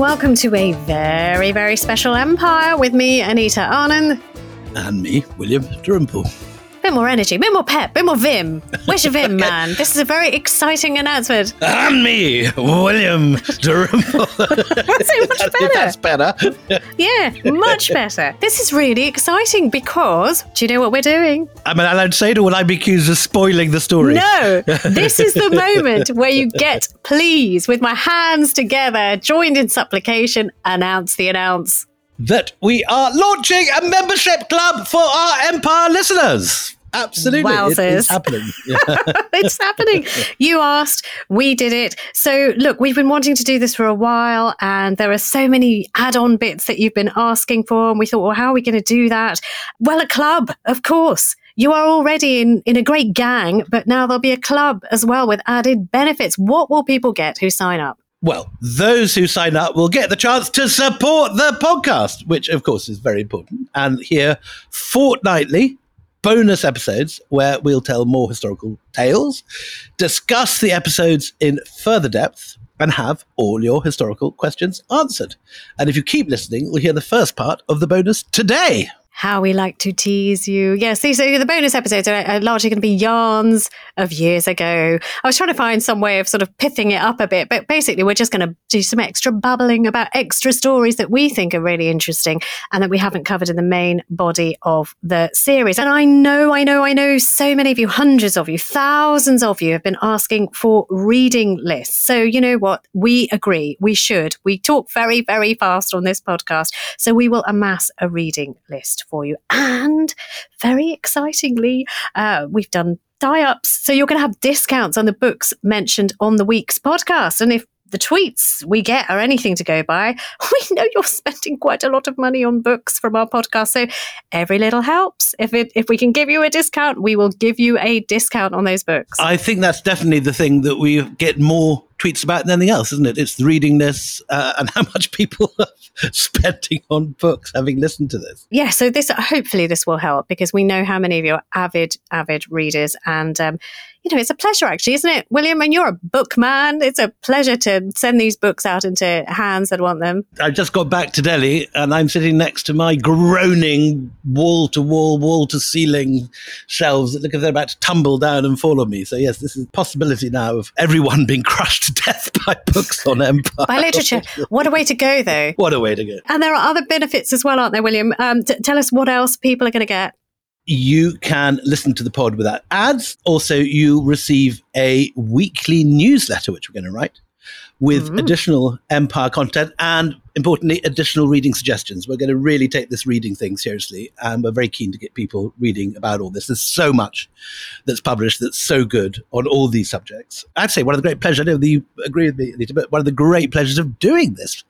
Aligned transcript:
welcome 0.00 0.34
to 0.34 0.54
a 0.54 0.72
very, 0.86 1.52
very 1.52 1.76
special 1.76 2.14
Empire 2.14 2.74
with 2.74 2.94
me, 2.94 3.20
Anita 3.20 3.60
Anand. 3.60 4.18
And 4.74 5.02
me, 5.02 5.26
William 5.36 5.62
Dalrymple. 5.82 6.24
Bit 6.90 6.96
more 6.96 7.08
energy, 7.08 7.36
bit 7.38 7.52
more 7.52 7.62
pep, 7.62 7.94
bit 7.94 8.04
more 8.04 8.16
vim. 8.16 8.60
Where's 8.86 9.04
your 9.04 9.12
vim, 9.12 9.36
man? 9.46 9.74
This 9.74 9.94
is 9.94 9.98
a 9.98 10.04
very 10.04 10.30
exciting 10.30 10.98
announcement. 10.98 11.54
And 11.62 12.02
me, 12.02 12.50
William 12.56 13.36
Dalrymple. 13.60 14.26
That's 14.38 15.08
so 15.08 15.20
much 15.20 15.38
better. 15.38 15.70
That's 15.72 15.94
better. 15.94 16.34
Yeah, 16.98 17.32
much 17.44 17.92
better. 17.92 18.34
This 18.40 18.58
is 18.58 18.72
really 18.72 19.06
exciting 19.06 19.70
because 19.70 20.42
do 20.54 20.64
you 20.64 20.68
know 20.68 20.80
what 20.80 20.90
we're 20.90 21.00
doing? 21.00 21.48
I'm 21.64 21.78
I 21.78 21.92
allowed 21.92 22.10
to 22.10 22.18
say 22.18 22.32
it, 22.32 22.38
or 22.38 22.42
will 22.42 22.56
I 22.56 22.64
be 22.64 22.74
accused 22.74 23.08
of 23.08 23.18
spoiling 23.18 23.70
the 23.70 23.78
story? 23.78 24.14
No, 24.14 24.62
this 24.84 25.20
is 25.20 25.34
the 25.34 25.50
moment 25.50 26.08
where 26.10 26.28
you 26.30 26.48
get 26.50 26.88
please 27.04 27.68
with 27.68 27.80
my 27.80 27.94
hands 27.94 28.52
together, 28.52 29.16
joined 29.16 29.56
in 29.56 29.68
supplication, 29.68 30.50
announce 30.64 31.14
the 31.14 31.28
announce. 31.28 31.86
That 32.18 32.52
we 32.60 32.84
are 32.84 33.14
launching 33.14 33.66
a 33.80 33.88
membership 33.88 34.48
club 34.48 34.88
for 34.88 35.00
our 35.00 35.38
Empire 35.52 35.90
listeners. 35.90 36.76
Absolutely. 36.92 37.52
It- 37.52 37.78
it's 37.78 38.08
happening. 38.08 38.42
Yeah. 38.66 38.76
it's 39.32 39.58
happening. 39.58 40.06
You 40.38 40.60
asked, 40.60 41.06
we 41.28 41.54
did 41.54 41.72
it. 41.72 41.96
So, 42.14 42.52
look, 42.56 42.80
we've 42.80 42.94
been 42.94 43.08
wanting 43.08 43.34
to 43.36 43.44
do 43.44 43.58
this 43.58 43.74
for 43.74 43.84
a 43.86 43.94
while, 43.94 44.54
and 44.60 44.96
there 44.96 45.10
are 45.12 45.18
so 45.18 45.48
many 45.48 45.88
add 45.96 46.16
on 46.16 46.36
bits 46.36 46.66
that 46.66 46.78
you've 46.78 46.94
been 46.94 47.10
asking 47.16 47.64
for. 47.64 47.90
And 47.90 47.98
we 47.98 48.06
thought, 48.06 48.20
well, 48.22 48.32
how 48.34 48.50
are 48.50 48.54
we 48.54 48.62
going 48.62 48.74
to 48.76 48.80
do 48.80 49.08
that? 49.08 49.40
Well, 49.80 50.00
a 50.00 50.06
club, 50.06 50.52
of 50.66 50.82
course. 50.82 51.36
You 51.56 51.72
are 51.72 51.84
already 51.86 52.40
in, 52.40 52.62
in 52.64 52.76
a 52.76 52.82
great 52.82 53.12
gang, 53.12 53.64
but 53.68 53.86
now 53.86 54.06
there'll 54.06 54.20
be 54.20 54.30
a 54.32 54.36
club 54.38 54.82
as 54.90 55.04
well 55.04 55.26
with 55.28 55.40
added 55.46 55.90
benefits. 55.90 56.38
What 56.38 56.70
will 56.70 56.84
people 56.84 57.12
get 57.12 57.36
who 57.38 57.50
sign 57.50 57.80
up? 57.80 57.98
Well, 58.22 58.50
those 58.60 59.14
who 59.14 59.26
sign 59.26 59.56
up 59.56 59.76
will 59.76 59.88
get 59.88 60.10
the 60.10 60.16
chance 60.16 60.48
to 60.50 60.68
support 60.68 61.32
the 61.36 61.58
podcast, 61.60 62.26
which 62.26 62.48
of 62.48 62.62
course 62.62 62.88
is 62.88 62.98
very 62.98 63.20
important, 63.22 63.68
and 63.74 63.98
hear 64.00 64.38
fortnightly 64.70 65.76
bonus 66.22 66.64
episodes 66.64 67.20
where 67.28 67.60
we'll 67.60 67.80
tell 67.80 68.04
more 68.04 68.28
historical 68.28 68.78
tales, 68.92 69.42
discuss 69.96 70.60
the 70.60 70.72
episodes 70.72 71.32
in 71.40 71.60
further 71.78 72.08
depth, 72.08 72.56
and 72.78 72.92
have 72.92 73.24
all 73.36 73.62
your 73.62 73.82
historical 73.84 74.32
questions 74.32 74.82
answered. 74.90 75.36
And 75.78 75.90
if 75.90 75.96
you 75.96 76.02
keep 76.02 76.28
listening, 76.28 76.72
we'll 76.72 76.82
hear 76.82 76.94
the 76.94 77.00
first 77.00 77.36
part 77.36 77.62
of 77.68 77.78
the 77.78 77.86
bonus 77.86 78.22
today. 78.22 78.88
How 79.12 79.42
we 79.42 79.52
like 79.52 79.76
to 79.78 79.92
tease 79.92 80.48
you. 80.48 80.72
Yes, 80.74 81.00
these 81.00 81.20
are 81.20 81.38
the 81.38 81.44
bonus 81.44 81.74
episodes 81.74 82.08
are, 82.08 82.40
largely 82.40 82.70
going 82.70 82.78
to 82.78 82.80
be 82.80 82.94
yarns 82.94 83.68
of 83.98 84.12
years 84.12 84.48
ago. 84.48 84.98
I 85.22 85.28
was 85.28 85.36
trying 85.36 85.48
to 85.50 85.54
find 85.54 85.82
some 85.82 86.00
way 86.00 86.20
of 86.20 86.28
sort 86.28 86.40
of 86.42 86.56
pithing 86.56 86.92
it 86.92 87.02
up 87.02 87.20
a 87.20 87.28
bit, 87.28 87.48
but 87.50 87.66
basically, 87.66 88.02
we're 88.02 88.14
just 88.14 88.32
going 88.32 88.48
to 88.48 88.56
do 88.70 88.82
some 88.82 88.98
extra 88.98 89.30
babbling 89.30 89.86
about 89.86 90.08
extra 90.14 90.52
stories 90.52 90.96
that 90.96 91.10
we 91.10 91.28
think 91.28 91.54
are 91.54 91.60
really 91.60 91.88
interesting 91.88 92.40
and 92.72 92.82
that 92.82 92.88
we 92.88 92.96
haven't 92.96 93.24
covered 93.24 93.50
in 93.50 93.56
the 93.56 93.62
main 93.62 94.02
body 94.08 94.56
of 94.62 94.94
the 95.02 95.28
series. 95.34 95.78
And 95.78 95.90
I 95.90 96.04
know, 96.04 96.54
I 96.54 96.64
know, 96.64 96.84
I 96.84 96.94
know 96.94 97.18
so 97.18 97.54
many 97.54 97.72
of 97.72 97.78
you, 97.78 97.88
hundreds 97.88 98.38
of 98.38 98.48
you, 98.48 98.58
thousands 98.58 99.42
of 99.42 99.60
you 99.60 99.72
have 99.72 99.82
been 99.82 99.98
asking 100.00 100.52
for 100.52 100.86
reading 100.88 101.58
lists. 101.62 101.96
So, 101.96 102.22
you 102.22 102.40
know 102.40 102.56
what? 102.56 102.86
We 102.94 103.28
agree. 103.32 103.76
We 103.80 103.92
should. 103.92 104.36
We 104.44 104.58
talk 104.58 104.90
very, 104.90 105.20
very 105.20 105.54
fast 105.54 105.92
on 105.92 106.04
this 106.04 106.22
podcast. 106.22 106.72
So, 106.96 107.12
we 107.12 107.28
will 107.28 107.44
amass 107.46 107.90
a 107.98 108.08
reading 108.08 108.54
list 108.70 109.04
for 109.10 109.24
you. 109.24 109.36
And 109.50 110.14
very 110.60 110.92
excitingly, 110.92 111.86
uh, 112.14 112.46
we've 112.48 112.70
done 112.70 112.98
die 113.18 113.42
ups. 113.42 113.68
So 113.68 113.92
you're 113.92 114.06
going 114.06 114.18
to 114.18 114.26
have 114.26 114.40
discounts 114.40 114.96
on 114.96 115.04
the 115.04 115.12
books 115.12 115.52
mentioned 115.62 116.12
on 116.20 116.36
the 116.36 116.44
week's 116.44 116.78
podcast. 116.78 117.40
And 117.40 117.52
if 117.52 117.66
the 117.90 117.98
tweets 117.98 118.64
we 118.64 118.82
get 118.82 119.08
are 119.10 119.18
anything 119.18 119.54
to 119.56 119.64
go 119.64 119.82
by, 119.82 120.16
we 120.52 120.76
know 120.76 120.84
you're 120.94 121.04
spending 121.04 121.58
quite 121.58 121.84
a 121.84 121.88
lot 121.88 122.06
of 122.06 122.16
money 122.16 122.44
on 122.44 122.62
books 122.62 122.98
from 122.98 123.16
our 123.16 123.28
podcast. 123.28 123.68
So 123.68 123.86
every 124.32 124.58
little 124.58 124.80
helps. 124.80 125.34
If 125.38 125.54
it 125.54 125.70
if 125.74 125.88
we 125.88 125.98
can 125.98 126.12
give 126.12 126.30
you 126.30 126.42
a 126.42 126.50
discount, 126.50 127.02
we 127.02 127.16
will 127.16 127.30
give 127.30 127.60
you 127.60 127.78
a 127.78 128.00
discount 128.00 128.54
on 128.54 128.64
those 128.64 128.82
books. 128.82 129.18
I 129.20 129.36
think 129.36 129.60
that's 129.60 129.82
definitely 129.82 130.20
the 130.20 130.32
thing 130.32 130.62
that 130.62 130.76
we 130.76 131.02
get 131.02 131.38
more 131.38 131.84
tweets 132.00 132.24
about 132.24 132.46
than 132.46 132.54
anything 132.54 132.70
else, 132.70 132.92
isn't 132.92 133.06
it? 133.06 133.18
It's 133.18 133.36
the 133.36 133.44
reading 133.44 133.78
this 133.78 134.22
uh, 134.28 134.54
and 134.58 134.70
how 134.74 134.82
much 134.82 135.12
people 135.12 135.52
are 135.58 135.66
spending 136.12 136.82
on 136.88 137.14
books 137.20 137.52
having 137.54 137.78
listened 137.80 138.10
to 138.10 138.18
this. 138.18 138.46
yeah, 138.50 138.70
so 138.70 138.90
this 138.90 139.10
hopefully 139.10 139.66
this 139.66 139.86
will 139.86 139.98
help 139.98 140.28
because 140.28 140.52
we 140.52 140.64
know 140.64 140.84
how 140.84 140.98
many 140.98 141.18
of 141.18 141.24
you 141.24 141.34
are 141.34 141.44
avid 141.54 141.96
avid 142.10 142.50
readers 142.50 142.96
and 143.06 143.40
um, 143.40 143.58
you 144.02 144.14
know 144.14 144.20
it's 144.20 144.30
a 144.30 144.34
pleasure 144.34 144.64
actually 144.64 144.94
isn't 144.94 145.10
it 145.10 145.26
william 145.30 145.60
and 145.60 145.74
you're 145.74 145.88
a 145.88 145.92
book 146.02 146.38
man 146.38 146.80
it's 146.80 146.98
a 146.98 147.08
pleasure 147.22 147.56
to 147.56 147.90
send 147.94 148.18
these 148.18 148.36
books 148.36 148.64
out 148.64 148.84
into 148.84 149.24
hands 149.28 149.68
that 149.68 149.80
want 149.80 150.00
them 150.00 150.24
I 150.40 150.50
just 150.50 150.72
got 150.72 150.88
back 150.88 151.12
to 151.12 151.22
Delhi 151.22 151.68
and 151.74 151.92
I'm 151.92 152.08
sitting 152.08 152.38
next 152.38 152.64
to 152.64 152.74
my 152.74 152.96
groaning 152.96 154.10
wall 154.24 154.68
to 154.68 154.80
wall, 154.80 155.18
wall 155.18 155.46
to 155.48 155.60
ceiling 155.60 156.30
shelves 156.66 157.12
that 157.12 157.22
look 157.22 157.34
as 157.34 157.38
if 157.38 157.40
they're 157.42 157.50
about 157.50 157.68
to 157.68 157.78
tumble 157.80 158.18
down 158.18 158.44
and 158.44 158.58
fall 158.58 158.80
on 158.80 158.90
me. 158.90 159.04
So, 159.04 159.16
yes, 159.16 159.38
this 159.38 159.56
is 159.56 159.64
a 159.64 159.70
possibility 159.70 160.30
now 160.30 160.56
of 160.56 160.72
everyone 160.76 161.26
being 161.28 161.42
crushed 161.42 161.89
to 161.94 162.02
death 162.06 162.30
by 162.46 162.56
books 162.72 163.06
on 163.06 163.22
Empire. 163.22 163.66
by 163.66 163.78
literature 163.78 164.22
what 164.48 164.66
a 164.66 164.70
way 164.70 164.84
to 164.84 164.94
go 164.94 165.22
though 165.22 165.52
what 165.56 165.72
a 165.72 165.80
way 165.80 165.94
to 165.94 166.04
go. 166.04 166.18
and 166.28 166.42
there 166.42 166.54
are 166.54 166.70
other 166.70 166.84
benefits 166.86 167.32
as 167.32 167.44
well 167.44 167.58
aren't 167.58 167.72
there 167.72 167.82
william 167.82 168.12
um, 168.18 168.42
t- 168.42 168.54
tell 168.62 168.78
us 168.78 168.90
what 168.92 169.08
else 169.08 169.36
people 169.36 169.66
are 169.66 169.70
going 169.70 169.80
to 169.80 169.86
get 169.86 170.14
you 170.66 171.14
can 171.20 171.58
listen 171.64 171.94
to 171.94 172.04
the 172.04 172.10
pod 172.10 172.36
without 172.36 172.60
ads. 172.70 173.16
Also, 173.24 173.56
you 173.56 174.02
receive 174.04 174.62
a 174.76 175.10
weekly 175.16 175.82
newsletter, 175.82 176.52
which 176.52 176.68
we're 176.68 176.74
going 176.80 176.84
to 176.84 176.96
write 176.96 177.18
with 177.80 178.10
Mhm. 178.10 178.18
additional 178.18 178.78
Empire 178.90 179.30
content 179.30 179.72
and, 179.78 180.14
importantly, 180.36 180.80
additional 180.84 181.28
reading 181.28 181.54
suggestions. 181.54 182.06
We're 182.06 182.16
going 182.16 182.28
to 182.28 182.36
really 182.36 182.68
take 182.68 182.90
this 182.90 183.06
reading 183.06 183.34
thing 183.34 183.56
seriously, 183.56 184.12
and 184.22 184.44
we're 184.44 184.52
very 184.52 184.68
keen 184.68 184.92
to 184.92 184.98
get 184.98 185.14
people 185.14 185.54
reading 185.58 185.96
about 185.96 186.20
all 186.20 186.30
this. 186.30 186.46
There's 186.46 186.60
so 186.60 186.92
much 186.92 187.28
that's 187.86 188.00
published 188.00 188.40
that's 188.40 188.58
so 188.58 188.84
good 188.84 189.22
on 189.32 189.46
all 189.46 189.66
these 189.68 189.88
subjects. 189.88 190.44
I'd 190.56 190.70
say 190.70 190.82
one 190.82 190.94
of 190.94 191.02
the 191.02 191.08
great 191.08 191.20
pleasures, 191.20 191.40
I 191.40 191.44
know 191.50 191.56
that 191.56 191.66
you 191.66 191.82
agree 192.04 192.26
with 192.26 192.38
me, 192.38 192.52
Anita, 192.52 192.74
but 192.74 192.92
one 192.92 193.00
of 193.00 193.06
the 193.06 193.12
great 193.12 193.50
pleasures 193.50 193.78
of 193.78 193.98
doing 193.98 194.34
this 194.34 194.62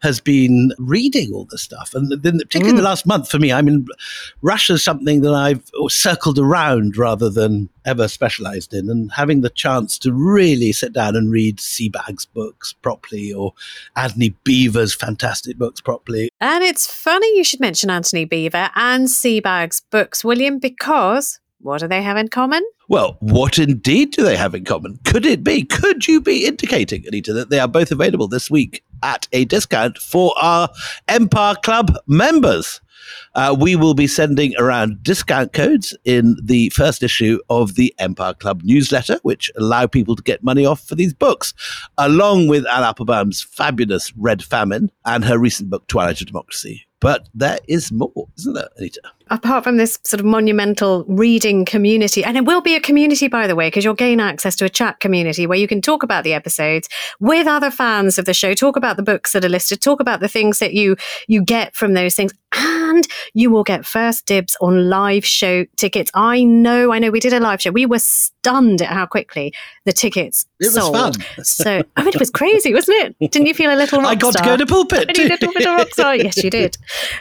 has 0.00 0.20
been 0.20 0.72
reading 0.78 1.32
all 1.32 1.46
this 1.50 1.62
stuff. 1.62 1.94
And 1.94 2.10
then, 2.22 2.38
particularly 2.38 2.70
in 2.70 2.76
the 2.76 2.82
mm. 2.82 2.86
last 2.86 3.06
month 3.06 3.30
for 3.30 3.38
me, 3.38 3.52
I 3.52 3.62
mean, 3.62 3.86
Russia's 4.42 4.82
something 4.82 5.20
that 5.22 5.34
I've 5.34 5.62
circled 5.88 6.38
around 6.38 6.96
rather 6.96 7.30
than 7.30 7.68
ever 7.84 8.08
specialized 8.08 8.74
in. 8.74 8.88
And 8.88 9.10
having 9.12 9.40
the 9.40 9.50
chance 9.50 9.98
to 10.00 10.12
really 10.12 10.72
sit 10.72 10.92
down 10.92 11.16
and 11.16 11.30
read 11.30 11.60
Sebag's 11.60 12.26
books 12.26 12.72
properly 12.72 13.32
or 13.32 13.54
Antony 13.96 14.34
Beevor's 14.44 14.94
fantastic 14.94 15.58
books 15.58 15.80
properly. 15.80 16.30
and 16.40 16.64
it's 16.64 16.86
funny 16.86 17.36
you 17.36 17.44
should 17.44 17.60
mention 17.60 17.90
antony 17.90 18.26
beevor 18.26 18.70
and 18.74 19.10
sebag's 19.10 19.80
books 19.90 20.24
william 20.24 20.58
because 20.58 21.40
what 21.62 21.80
do 21.80 21.88
they 21.88 22.02
have 22.02 22.16
in 22.16 22.28
common 22.28 22.62
Well, 22.88 23.16
what 23.20 23.58
indeed 23.58 24.10
do 24.12 24.22
they 24.22 24.36
have 24.36 24.54
in 24.54 24.64
common? 24.64 24.98
Could 25.04 25.24
it 25.24 25.42
be? 25.42 25.64
Could 25.64 26.06
you 26.06 26.20
be 26.20 26.44
indicating, 26.46 27.06
Anita, 27.06 27.32
that 27.32 27.50
they 27.50 27.58
are 27.58 27.68
both 27.68 27.90
available 27.90 28.28
this 28.28 28.50
week 28.50 28.84
at 29.02 29.28
a 29.32 29.44
discount 29.44 29.98
for 29.98 30.34
our 30.40 30.68
Empire 31.08 31.54
Club 31.54 31.96
members? 32.06 32.80
Uh, 33.34 33.56
we 33.58 33.76
will 33.76 33.94
be 33.94 34.06
sending 34.06 34.54
around 34.58 35.02
discount 35.02 35.52
codes 35.52 35.96
in 36.04 36.36
the 36.42 36.68
first 36.70 37.02
issue 37.02 37.38
of 37.50 37.74
the 37.74 37.94
Empire 37.98 38.34
Club 38.34 38.62
newsletter, 38.62 39.18
which 39.22 39.50
allow 39.56 39.86
people 39.86 40.14
to 40.16 40.22
get 40.22 40.42
money 40.42 40.66
off 40.66 40.86
for 40.86 40.94
these 40.94 41.14
books, 41.14 41.54
along 41.98 42.48
with 42.48 42.66
Anne 42.66 42.84
Applebaum's 42.84 43.42
fabulous 43.42 44.12
Red 44.16 44.42
Famine 44.42 44.90
and 45.04 45.24
her 45.24 45.38
recent 45.38 45.70
book, 45.70 45.86
Twilight 45.88 46.20
of 46.20 46.26
Democracy. 46.26 46.84
But 47.00 47.28
there 47.34 47.58
is 47.66 47.90
more, 47.90 48.28
isn't 48.38 48.52
there, 48.52 48.68
Anita? 48.78 49.02
Apart 49.32 49.64
from 49.64 49.78
this 49.78 49.98
sort 50.04 50.20
of 50.20 50.26
monumental 50.26 51.04
reading 51.08 51.64
community, 51.64 52.22
and 52.22 52.36
it 52.36 52.44
will 52.44 52.60
be 52.60 52.76
a 52.76 52.80
community, 52.80 53.26
by 53.28 53.46
the 53.46 53.56
way, 53.56 53.66
because 53.68 53.82
you'll 53.82 53.94
gain 53.94 54.20
access 54.20 54.54
to 54.56 54.64
a 54.64 54.68
chat 54.68 55.00
community 55.00 55.46
where 55.46 55.58
you 55.58 55.66
can 55.66 55.80
talk 55.80 56.02
about 56.02 56.22
the 56.22 56.34
episodes 56.34 56.88
with 57.18 57.46
other 57.46 57.70
fans 57.70 58.18
of 58.18 58.26
the 58.26 58.34
show, 58.34 58.52
talk 58.54 58.76
about 58.76 58.96
the 58.96 59.02
books 59.02 59.32
that 59.32 59.44
are 59.44 59.48
listed, 59.48 59.80
talk 59.80 60.00
about 60.00 60.20
the 60.20 60.28
things 60.28 60.58
that 60.58 60.74
you 60.74 60.96
you 61.26 61.42
get 61.42 61.74
from 61.74 61.94
those 61.94 62.14
things, 62.14 62.32
and 62.54 63.08
you 63.32 63.50
will 63.50 63.64
get 63.64 63.86
first 63.86 64.26
dibs 64.26 64.56
on 64.60 64.90
live 64.90 65.24
show 65.24 65.64
tickets. 65.76 66.10
I 66.14 66.44
know, 66.44 66.92
I 66.92 66.98
know, 66.98 67.10
we 67.10 67.20
did 67.20 67.32
a 67.32 67.40
live 67.40 67.62
show. 67.62 67.70
We 67.70 67.86
were 67.86 67.98
stunned 67.98 68.82
at 68.82 68.88
how 68.88 69.06
quickly 69.06 69.54
the 69.86 69.92
tickets 69.92 70.44
It 70.60 70.66
was 70.66 70.74
sold. 70.74 70.94
fun. 70.94 71.44
So 71.44 71.82
I 71.96 72.02
mean, 72.02 72.12
it 72.14 72.20
was 72.20 72.30
crazy, 72.30 72.74
wasn't 72.74 73.16
it? 73.20 73.30
Didn't 73.32 73.46
you 73.46 73.54
feel 73.54 73.72
a 73.72 73.76
little? 73.76 74.00
I 74.06 74.14
got 74.14 74.34
star? 74.34 74.44
to 74.44 74.50
go 74.50 74.56
to 74.58 74.64
the 74.64 74.70
pulpit. 74.70 75.14
Tiny 75.14 75.28
little 75.28 75.52
bit 75.52 75.66
of 75.66 75.74
rock 75.76 75.88
star. 75.90 76.16
Yes, 76.16 76.42
you 76.44 76.50
did. 76.50 76.76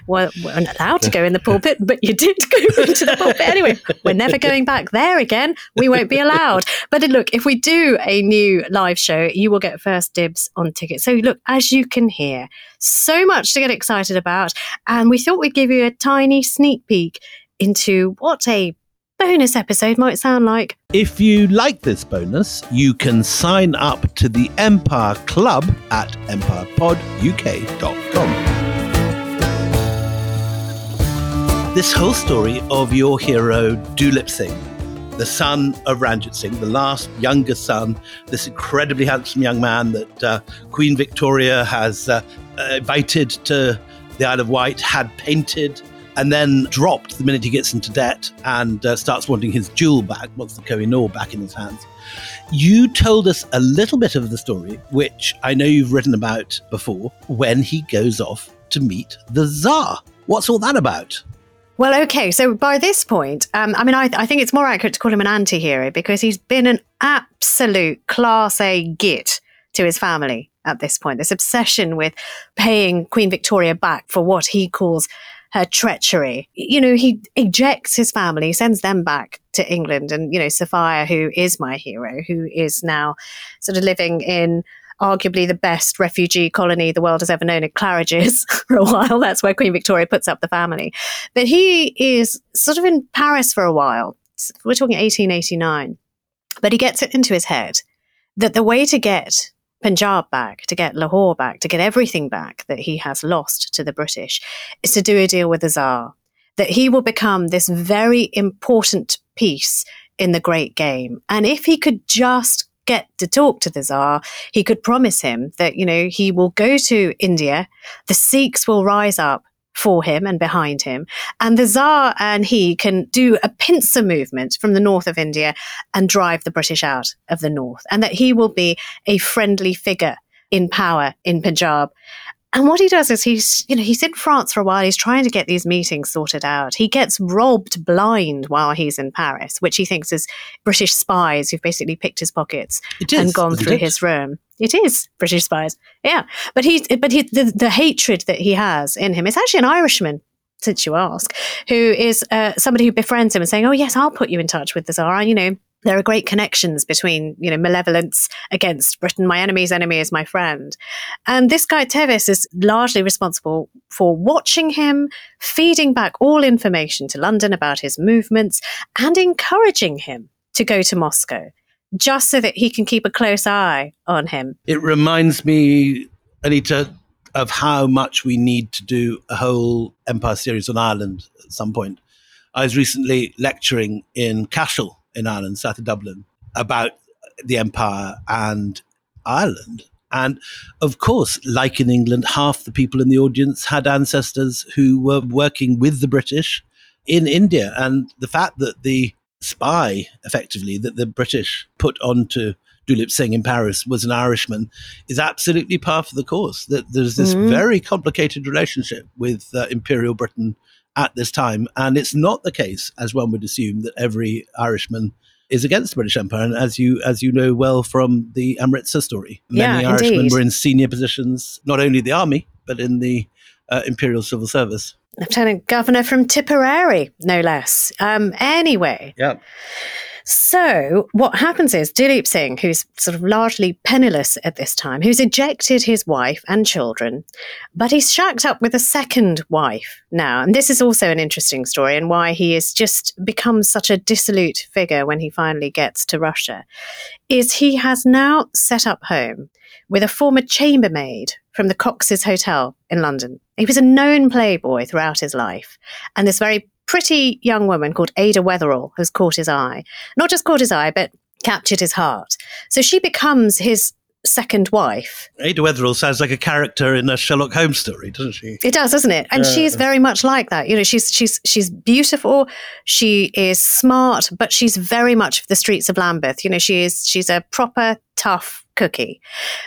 Well, 0.08 0.30
we 0.36 0.44
weren't 0.44 0.68
allowed 0.80 1.02
to 1.04 1.10
go 1.10 1.24
in 1.24 1.32
the 1.34 1.40
pulpit, 1.40 1.78
but 1.80 2.01
you 2.02 2.14
did 2.14 2.38
go 2.50 2.58
into 2.82 3.06
the 3.06 3.16
pulpit 3.18 3.40
anyway. 3.42 3.78
We're 4.04 4.14
never 4.14 4.38
going 4.38 4.66
back 4.66 4.92
there 4.92 5.18
again. 5.20 5.56
We 5.76 5.88
won't 5.88 6.10
be 6.10 6.20
allowed. 6.20 6.66
But 6.90 7.04
look, 7.04 7.34
if 7.34 7.46
we 7.46 7.56
do 7.56 7.98
a 8.02 8.22
new 8.22 8.66
live 8.70 9.00
show, 9.00 9.30
you 9.34 9.50
will 9.50 9.60
get 9.60 9.80
first 9.80 10.14
dibs 10.14 10.50
on 10.56 10.74
tickets. 10.74 11.06
So 11.06 11.14
look, 11.14 11.40
as 11.48 11.72
you 11.72 11.88
can 11.88 12.10
hear, 12.10 12.50
so 12.80 13.26
much 13.26 13.54
to 13.54 13.62
get 13.62 13.72
excited 13.72 14.18
about, 14.18 14.52
and 14.88 15.10
we 15.10 15.18
thought 15.18 15.40
we'd 15.40 15.54
give 15.54 15.72
you 15.72 15.86
a 15.86 15.92
tiny 15.92 16.44
sneak 16.44 16.86
peek 16.88 17.22
into 17.60 18.18
what 18.20 18.46
a 18.48 18.76
bonus 19.20 19.56
episode 19.56 19.98
might 19.98 20.20
sound 20.20 20.44
like. 20.46 20.78
If 20.92 21.22
you 21.22 21.48
like 21.48 21.82
this 21.82 22.04
bonus, 22.04 22.62
you 22.72 22.94
can 22.94 23.24
sign 23.24 23.74
up 23.76 24.14
to 24.16 24.28
the 24.28 24.52
Empire 24.58 25.16
Club 25.28 25.64
at 25.92 26.12
empirepoduk.com. 26.28 28.51
This 31.74 31.94
whole 31.94 32.14
story 32.14 32.62
of 32.70 32.92
your 32.92 33.18
hero, 33.18 33.78
Duleep 33.96 34.30
Singh, 34.30 34.54
the 35.18 35.26
son 35.26 35.74
of 35.86 36.02
Ranjit 36.02 36.36
Singh, 36.36 36.60
the 36.60 36.66
last 36.66 37.10
youngest 37.22 37.64
son, 37.64 37.98
this 38.28 38.46
incredibly 38.46 39.06
handsome 39.06 39.42
young 39.42 39.62
man 39.62 39.94
that 39.94 40.22
uh, 40.24 40.42
Queen 40.72 40.98
Victoria 40.98 41.64
has 41.64 42.10
uh, 42.10 42.22
uh, 42.60 42.74
invited 42.74 43.30
to 43.46 43.80
the 44.18 44.26
Isle 44.26 44.42
of 44.42 44.50
Wight, 44.50 44.82
had 44.82 45.18
painted, 45.18 45.82
and 46.18 46.30
then 46.30 46.66
dropped 46.72 47.18
the 47.18 47.24
minute 47.24 47.42
he 47.42 47.50
gets 47.50 47.74
into 47.74 47.90
debt 47.90 48.30
and 48.44 48.86
uh, 48.86 48.98
starts 48.98 49.30
wanting 49.30 49.54
his 49.54 49.70
jewel 49.70 50.02
back, 50.02 50.30
wants 50.36 50.58
the 50.58 50.62
Kohinoor 50.64 51.12
back 51.14 51.34
in 51.34 51.40
his 51.40 51.54
hands. 51.54 51.88
You 52.52 52.90
told 52.90 53.30
us 53.30 53.46
a 53.54 53.62
little 53.62 53.98
bit 53.98 54.16
of 54.16 54.30
the 54.30 54.38
story, 54.38 54.74
which 54.92 55.34
I 55.42 55.54
know 55.54 55.66
you've 55.66 55.94
written 55.94 56.14
about 56.14 56.60
before, 56.70 57.14
when 57.28 57.64
he 57.64 57.84
goes 57.84 58.20
off 58.20 58.50
to 58.72 58.82
meet 58.82 59.16
the 59.30 59.48
Tsar. 59.48 60.00
What's 60.26 60.50
all 60.50 60.60
that 60.60 60.76
about? 60.76 61.24
Well, 61.82 62.00
okay. 62.04 62.30
So 62.30 62.54
by 62.54 62.78
this 62.78 63.04
point, 63.04 63.48
um, 63.56 63.74
I 63.76 63.84
mean, 63.84 63.96
I, 63.96 64.08
I 64.14 64.28
think 64.28 64.44
it's 64.44 64.54
more 64.54 64.68
accurate 64.68 64.94
to 64.94 65.00
call 65.00 65.12
him 65.12 65.20
an 65.20 65.26
anti 65.26 65.58
hero 65.58 65.90
because 65.90 66.22
he's 66.22 66.38
been 66.38 66.68
an 66.68 66.80
absolute 67.02 68.06
class 68.06 68.62
A 68.62 68.84
git 69.00 69.42
to 69.74 69.84
his 69.84 69.98
family 69.98 70.52
at 70.64 70.80
this 70.80 71.00
point. 71.00 71.18
This 71.18 71.32
obsession 71.32 71.96
with 71.96 72.14
paying 72.56 73.08
Queen 73.08 73.32
Victoria 73.32 73.74
back 73.74 74.06
for 74.10 74.24
what 74.24 74.46
he 74.46 74.70
calls 74.70 75.08
her 75.54 75.66
treachery. 75.66 76.48
You 76.54 76.82
know, 76.82 76.94
he 76.94 77.20
ejects 77.36 77.96
his 77.96 78.12
family, 78.12 78.54
sends 78.54 78.82
them 78.82 79.04
back 79.04 79.42
to 79.54 79.68
England. 79.68 80.12
And, 80.12 80.32
you 80.32 80.38
know, 80.38 80.50
Sophia, 80.50 81.08
who 81.08 81.32
is 81.36 81.60
my 81.60 81.78
hero, 81.78 82.22
who 82.28 82.48
is 82.54 82.84
now 82.84 83.16
sort 83.60 83.80
of 83.80 83.84
living 83.84 84.22
in 84.22 84.64
arguably 85.02 85.48
the 85.48 85.54
best 85.54 86.00
refugee 86.00 86.50
colony 86.50 86.92
the 86.92 87.02
world 87.02 87.22
has 87.22 87.30
ever 87.30 87.44
known 87.44 87.64
in 87.64 87.72
Claridge's 87.72 88.46
for 88.68 88.78
a 88.78 88.84
while. 88.84 89.20
That's 89.20 89.44
where 89.44 89.54
Queen 89.54 89.74
Victoria 89.74 90.08
puts 90.08 90.28
up 90.28 90.42
the 90.42 90.48
family. 90.48 90.94
But 91.34 91.48
he 91.48 91.96
is 91.98 92.42
sort 92.56 92.78
of 92.78 92.86
in 92.86 93.08
Paris 93.14 93.54
for 93.54 93.64
a 93.64 93.74
while. 93.74 94.16
We're 94.64 94.74
talking 94.74 94.98
1889. 94.98 95.98
But 96.62 96.72
he 96.72 96.78
gets 96.78 97.02
it 97.02 97.16
into 97.16 97.34
his 97.34 97.46
head 97.46 97.80
that 98.38 98.54
the 98.54 98.64
way 98.64 98.86
to 98.86 99.00
get 99.00 99.52
Punjab 99.82 100.30
back, 100.30 100.62
to 100.68 100.76
get 100.76 100.96
Lahore 100.96 101.36
back, 101.36 101.60
to 101.62 101.68
get 101.68 101.80
everything 101.80 102.30
back 102.30 102.66
that 102.68 102.80
he 102.80 102.98
has 102.98 103.24
lost 103.24 103.74
to 103.74 103.84
the 103.84 103.94
British, 103.94 104.42
is 104.84 104.92
to 104.92 105.02
do 105.02 105.18
a 105.18 105.28
deal 105.28 105.50
with 105.50 105.62
the 105.62 105.70
Tsar. 105.70 106.14
That 106.58 106.70
he 106.70 106.90
will 106.90 107.02
become 107.02 107.48
this 107.48 107.68
very 107.68 108.30
important 108.34 109.18
piece 109.36 109.86
in 110.20 110.34
the 110.34 110.40
great 110.40 110.76
game. 110.76 111.22
And 111.30 111.46
if 111.46 111.66
he 111.66 111.78
could 111.78 112.08
just 112.08 112.70
get 112.94 113.08
to 113.20 113.28
talk 113.28 113.62
to 113.62 113.70
the 113.70 113.84
Tsar, 113.84 114.22
he 114.52 114.64
could 114.64 114.84
promise 114.84 115.22
him 115.22 115.52
that, 115.58 115.76
you 115.76 115.86
know, 115.86 116.08
he 116.10 116.32
will 116.32 116.50
go 116.52 116.78
to 116.78 117.14
India, 117.20 117.68
the 118.08 118.14
Sikhs 118.14 118.68
will 118.68 118.84
rise 118.84 119.20
up 119.20 119.44
for 119.74 120.04
him 120.04 120.28
and 120.28 120.38
behind 120.38 120.82
him, 120.82 121.06
and 121.40 121.58
the 121.58 121.66
Tsar 121.66 122.14
and 122.20 122.46
he 122.46 122.76
can 122.76 123.06
do 123.06 123.38
a 123.42 123.50
pincer 123.50 124.04
movement 124.04 124.58
from 124.60 124.74
the 124.74 124.82
north 124.82 125.08
of 125.08 125.18
India 125.18 125.54
and 125.94 126.10
drive 126.10 126.44
the 126.44 126.52
British 126.52 126.84
out 126.84 127.08
of 127.30 127.40
the 127.40 127.50
north, 127.50 127.84
and 127.90 128.04
that 128.04 128.12
he 128.12 128.34
will 128.34 128.54
be 128.54 128.78
a 129.06 129.18
friendly 129.18 129.74
figure 129.74 130.18
in 130.52 130.68
power 130.68 131.16
in 131.24 131.42
Punjab. 131.42 131.90
And 132.54 132.68
what 132.68 132.82
he 132.82 132.90
does 132.90 133.10
is 133.10 133.24
he's, 133.24 133.66
you 133.70 133.78
know, 133.78 133.82
he's 133.82 134.04
in 134.04 134.14
France 134.14 134.52
for 134.52 134.60
a 134.60 134.64
while. 134.64 134.84
He's 134.84 134.98
trying 134.98 135.24
to 135.24 135.30
get 135.30 135.48
these 135.48 135.66
meetings 135.66 136.12
sorted 136.12 136.44
out. 136.44 136.76
He 136.76 136.90
gets 136.90 137.18
robbed 137.20 137.86
blind 137.86 138.48
while 138.48 138.74
he's 138.74 139.00
in 139.00 139.12
Paris, 139.14 139.62
which 139.62 139.78
he 139.78 139.86
thinks 139.86 140.12
is 140.12 140.28
British 140.66 140.94
spies 140.94 141.50
who've 141.50 141.62
basically 141.62 141.96
picked 141.96 142.20
his 142.20 142.30
pockets 142.32 142.82
and 143.16 143.34
gone 143.34 143.56
through 143.56 143.78
his 143.78 144.02
room. 144.02 144.38
It 144.60 144.74
is 144.74 145.08
British 145.18 145.46
spies, 145.46 145.78
yeah. 146.04 146.24
But 146.54 146.66
he, 146.66 146.86
but 146.98 147.14
he, 147.14 147.24
the, 147.24 147.54
the 147.56 147.70
hatred 147.70 148.26
that 148.28 148.38
he 148.38 148.52
has 148.54 148.98
in 148.98 149.14
him 149.14 149.28
is 149.28 149.38
actually 149.38 149.60
an 149.60 149.66
Irishman, 149.66 150.22
since 150.62 150.86
you 150.86 150.96
ask, 150.96 151.34
who 151.70 151.76
is 151.76 152.24
uh, 152.32 152.54
somebody 152.58 152.86
who 152.86 152.92
befriends 152.92 153.36
him 153.36 153.42
and 153.42 153.50
saying, 153.50 153.66
"Oh 153.66 153.72
yes, 153.72 153.96
I'll 153.96 154.12
put 154.12 154.30
you 154.30 154.40
in 154.40 154.48
touch 154.48 154.76
with 154.76 154.86
the 154.86 154.94
Tsar." 154.94 155.16
And, 155.20 155.30
you 155.30 155.36
know, 155.36 155.56
there 155.84 155.98
are 155.98 156.04
great 156.04 156.26
connections 156.26 156.86
between 156.86 157.36
you 157.40 157.50
know 157.50 157.58
malevolence 157.58 158.30
against 158.52 159.00
Britain. 159.00 159.28
My 159.28 159.40
enemy's 159.40 159.72
enemy 159.72 160.00
is 160.00 160.12
my 160.12 160.26
friend, 160.26 160.76
and 161.28 161.50
this 161.50 161.66
guy 161.66 161.86
Tevis 161.86 162.30
is 162.30 162.48
largely 162.54 163.04
responsible 163.04 163.70
for 163.90 164.16
watching 164.16 164.70
him, 164.70 165.10
feeding 165.40 165.94
back 165.94 166.14
all 166.20 166.44
information 166.44 167.08
to 167.10 167.20
London 167.20 167.54
about 167.54 167.80
his 167.80 167.98
movements, 168.00 168.62
and 169.00 169.18
encouraging 169.18 169.98
him 169.98 170.30
to 170.54 170.64
go 170.64 170.82
to 170.82 170.96
Moscow 170.96 171.50
just 171.98 172.30
so 172.30 172.40
that 172.40 172.56
he 172.56 172.70
can 172.70 172.86
keep 172.86 173.06
a 173.06 173.10
close 173.10 173.46
eye 173.46 173.94
on 174.08 174.28
him. 174.28 174.56
It 174.66 174.82
reminds 174.82 175.44
me, 175.44 176.08
Anita, 176.44 176.90
of 177.36 177.50
how 177.50 177.88
much 177.88 178.24
we 178.24 178.38
need 178.38 178.72
to 178.74 178.86
do 178.86 179.22
a 179.30 179.36
whole 179.36 179.94
Empire 180.08 180.36
series 180.36 180.70
on 180.70 180.78
Ireland 180.78 181.28
at 181.44 181.52
some 181.52 181.74
point. 181.74 182.00
I 182.54 182.64
was 182.64 182.76
recently 182.76 183.34
lecturing 183.38 184.04
in 184.14 184.46
Cashel 184.46 185.01
in 185.16 185.28
Ireland, 185.28 185.58
south 185.58 185.78
of 185.78 185.84
Dublin, 185.86 186.26
about 186.56 186.92
the 187.46 187.58
Empire 187.58 188.16
and 188.28 188.82
Ireland. 189.26 189.84
And 190.12 190.40
of 190.82 190.98
course, 190.98 191.40
like 191.46 191.80
in 191.80 191.90
England, 191.90 192.26
half 192.28 192.66
the 192.66 192.72
people 192.72 193.02
in 193.02 193.10
the 193.10 193.18
audience 193.18 193.66
had 193.66 193.88
ancestors 193.88 194.66
who 194.76 195.00
were 195.00 195.22
working 195.22 195.80
with 195.80 196.02
the 196.02 196.08
British 196.08 196.64
in 197.06 197.28
India. 197.28 197.74
And 197.78 198.14
the 198.20 198.28
fact 198.28 198.60
that 198.60 198.84
the 198.84 199.14
spy, 199.40 200.08
effectively, 200.26 200.78
that 200.80 200.98
the 200.98 201.06
British 201.06 201.68
put 201.78 201.98
onto 202.02 202.54
Duleep 202.88 203.10
Singh 203.10 203.34
in 203.34 203.42
Paris 203.44 203.86
was 203.88 204.04
an 204.04 204.12
Irishman 204.12 204.70
is 205.08 205.18
absolutely 205.20 205.78
par 205.78 206.04
for 206.04 206.16
the 206.16 206.24
course. 206.24 206.66
That 206.66 206.92
there's 206.92 207.16
this 207.16 207.34
Mhm. 207.34 207.48
very 207.48 207.80
complicated 207.80 208.46
relationship 208.48 209.08
with 209.18 209.48
uh, 209.54 209.68
Imperial 209.72 210.14
Britain 210.14 210.58
at 210.96 211.16
this 211.16 211.32
time. 211.32 211.68
And 211.76 211.98
it's 211.98 212.14
not 212.16 212.44
the 212.44 212.52
case, 212.52 212.92
as 213.00 213.14
one 213.14 213.32
would 213.32 213.44
assume, 213.44 213.82
that 213.84 213.94
every 213.98 214.46
Irishman 214.60 215.14
is 215.50 215.66
against 215.66 215.92
the 215.92 215.96
British 215.96 216.18
Empire. 216.18 216.44
And 216.46 216.56
as 216.56 216.80
you 216.80 217.02
as 217.06 217.22
you 217.22 217.32
know 217.32 217.54
well 217.54 217.84
from 217.84 218.30
the 218.34 218.58
Amritsar 218.60 219.02
story, 219.02 219.42
many 219.50 219.84
Yeah, 219.84 219.90
Irishmen 219.90 220.14
indeed. 220.14 220.32
were 220.32 220.40
in 220.42 220.52
senior 220.52 220.88
positions, 220.88 221.60
not 221.66 221.80
only 221.80 222.02
the 222.02 222.14
army, 222.14 222.48
but 222.66 222.80
in 222.80 223.00
the 223.00 223.28
uh, 223.70 223.82
Imperial 223.86 224.22
Civil 224.22 224.48
Service. 224.48 224.96
Lieutenant 225.20 225.66
Governor 225.68 226.04
from 226.04 226.26
Tipperary, 226.26 227.12
no 227.22 227.42
less. 227.42 227.92
Um, 228.00 228.34
anyway, 228.40 229.14
Yeah. 229.18 229.36
So 230.26 231.08
what 231.14 231.36
happens 231.36 231.74
is 231.74 231.92
Duleep 231.92 232.28
Singh, 232.28 232.58
who's 232.58 232.86
sort 232.98 233.16
of 233.16 233.24
largely 233.24 233.80
penniless 233.84 234.38
at 234.44 234.56
this 234.56 234.76
time, 234.76 235.02
who's 235.02 235.20
ejected 235.20 235.84
his 235.84 236.06
wife 236.06 236.44
and 236.48 236.66
children, 236.66 237.24
but 237.76 237.92
he's 237.92 238.12
shacked 238.12 238.46
up 238.46 238.62
with 238.62 238.76
a 238.76 238.80
second 238.80 239.44
wife 239.50 240.02
now. 240.12 240.42
And 240.42 240.54
this 240.54 240.70
is 240.70 240.82
also 240.82 241.10
an 241.10 241.20
interesting 241.20 241.66
story 241.66 241.98
and 241.98 242.10
why 242.10 242.34
he 242.34 242.54
has 242.54 242.74
just 242.74 243.14
become 243.24 243.64
such 243.64 243.90
a 243.90 243.98
dissolute 243.98 244.68
figure 244.72 245.06
when 245.06 245.20
he 245.20 245.30
finally 245.30 245.72
gets 245.72 246.06
to 246.08 246.20
Russia, 246.20 246.66
is 247.30 247.54
he 247.54 247.76
has 247.76 248.06
now 248.06 248.46
set 248.54 248.86
up 248.86 249.04
home 249.04 249.50
with 249.90 250.04
a 250.04 250.08
former 250.08 250.42
chambermaid 250.42 251.34
from 251.52 251.68
the 251.68 251.76
Cox's 251.76 252.24
Hotel 252.24 252.76
in 252.90 253.02
London. 253.02 253.40
He 253.58 253.66
was 253.66 253.78
a 253.78 253.82
known 253.82 254.30
playboy 254.30 254.86
throughout 254.86 255.20
his 255.20 255.34
life. 255.34 255.78
And 256.16 256.28
this 256.28 256.40
very 256.40 256.70
pretty 256.92 257.40
young 257.42 257.68
woman 257.68 257.94
called 257.94 258.12
Ada 258.18 258.42
Wetherill 258.42 258.92
has 258.98 259.10
caught 259.10 259.36
his 259.38 259.48
eye. 259.48 259.84
Not 260.18 260.30
just 260.30 260.44
caught 260.44 260.60
his 260.60 260.74
eye, 260.74 260.92
but 260.92 261.12
captured 261.44 261.80
his 261.80 261.94
heart. 261.94 262.36
So 262.70 262.82
she 262.82 263.00
becomes 263.00 263.58
his 263.58 263.94
second 264.26 264.68
wife. 264.74 265.30
Ada 265.40 265.62
Wetherill 265.62 265.96
sounds 265.96 266.20
like 266.20 266.32
a 266.32 266.38
character 266.38 266.94
in 266.94 267.10
a 267.10 267.16
Sherlock 267.16 267.54
Holmes 267.54 267.80
story, 267.80 268.12
doesn't 268.12 268.34
she? 268.34 268.58
It 268.64 268.74
does, 268.74 268.92
doesn't 268.92 269.10
it? 269.10 269.26
And 269.32 269.46
Yeah. 269.46 269.52
she's 269.52 269.76
very 269.76 270.00
much 270.00 270.24
like 270.26 270.50
that. 270.50 270.68
You 270.68 270.76
know, 270.76 270.84
she's 270.84 271.10
she's 271.12 271.40
she's 271.46 271.70
beautiful. 271.70 272.48
She 272.84 273.32
is 273.36 273.60
smart, 273.64 274.30
but 274.38 274.52
she's 274.52 274.76
very 274.76 275.16
much 275.16 275.40
of 275.42 275.48
the 275.48 275.56
streets 275.56 275.88
of 275.90 275.98
Lambeth. 275.98 276.44
You 276.44 276.50
know, 276.52 276.60
she 276.60 276.84
is 276.84 277.08
she's 277.08 277.30
a 277.30 277.44
proper 277.52 277.98
tough 278.18 278.66
cookie. 278.76 279.22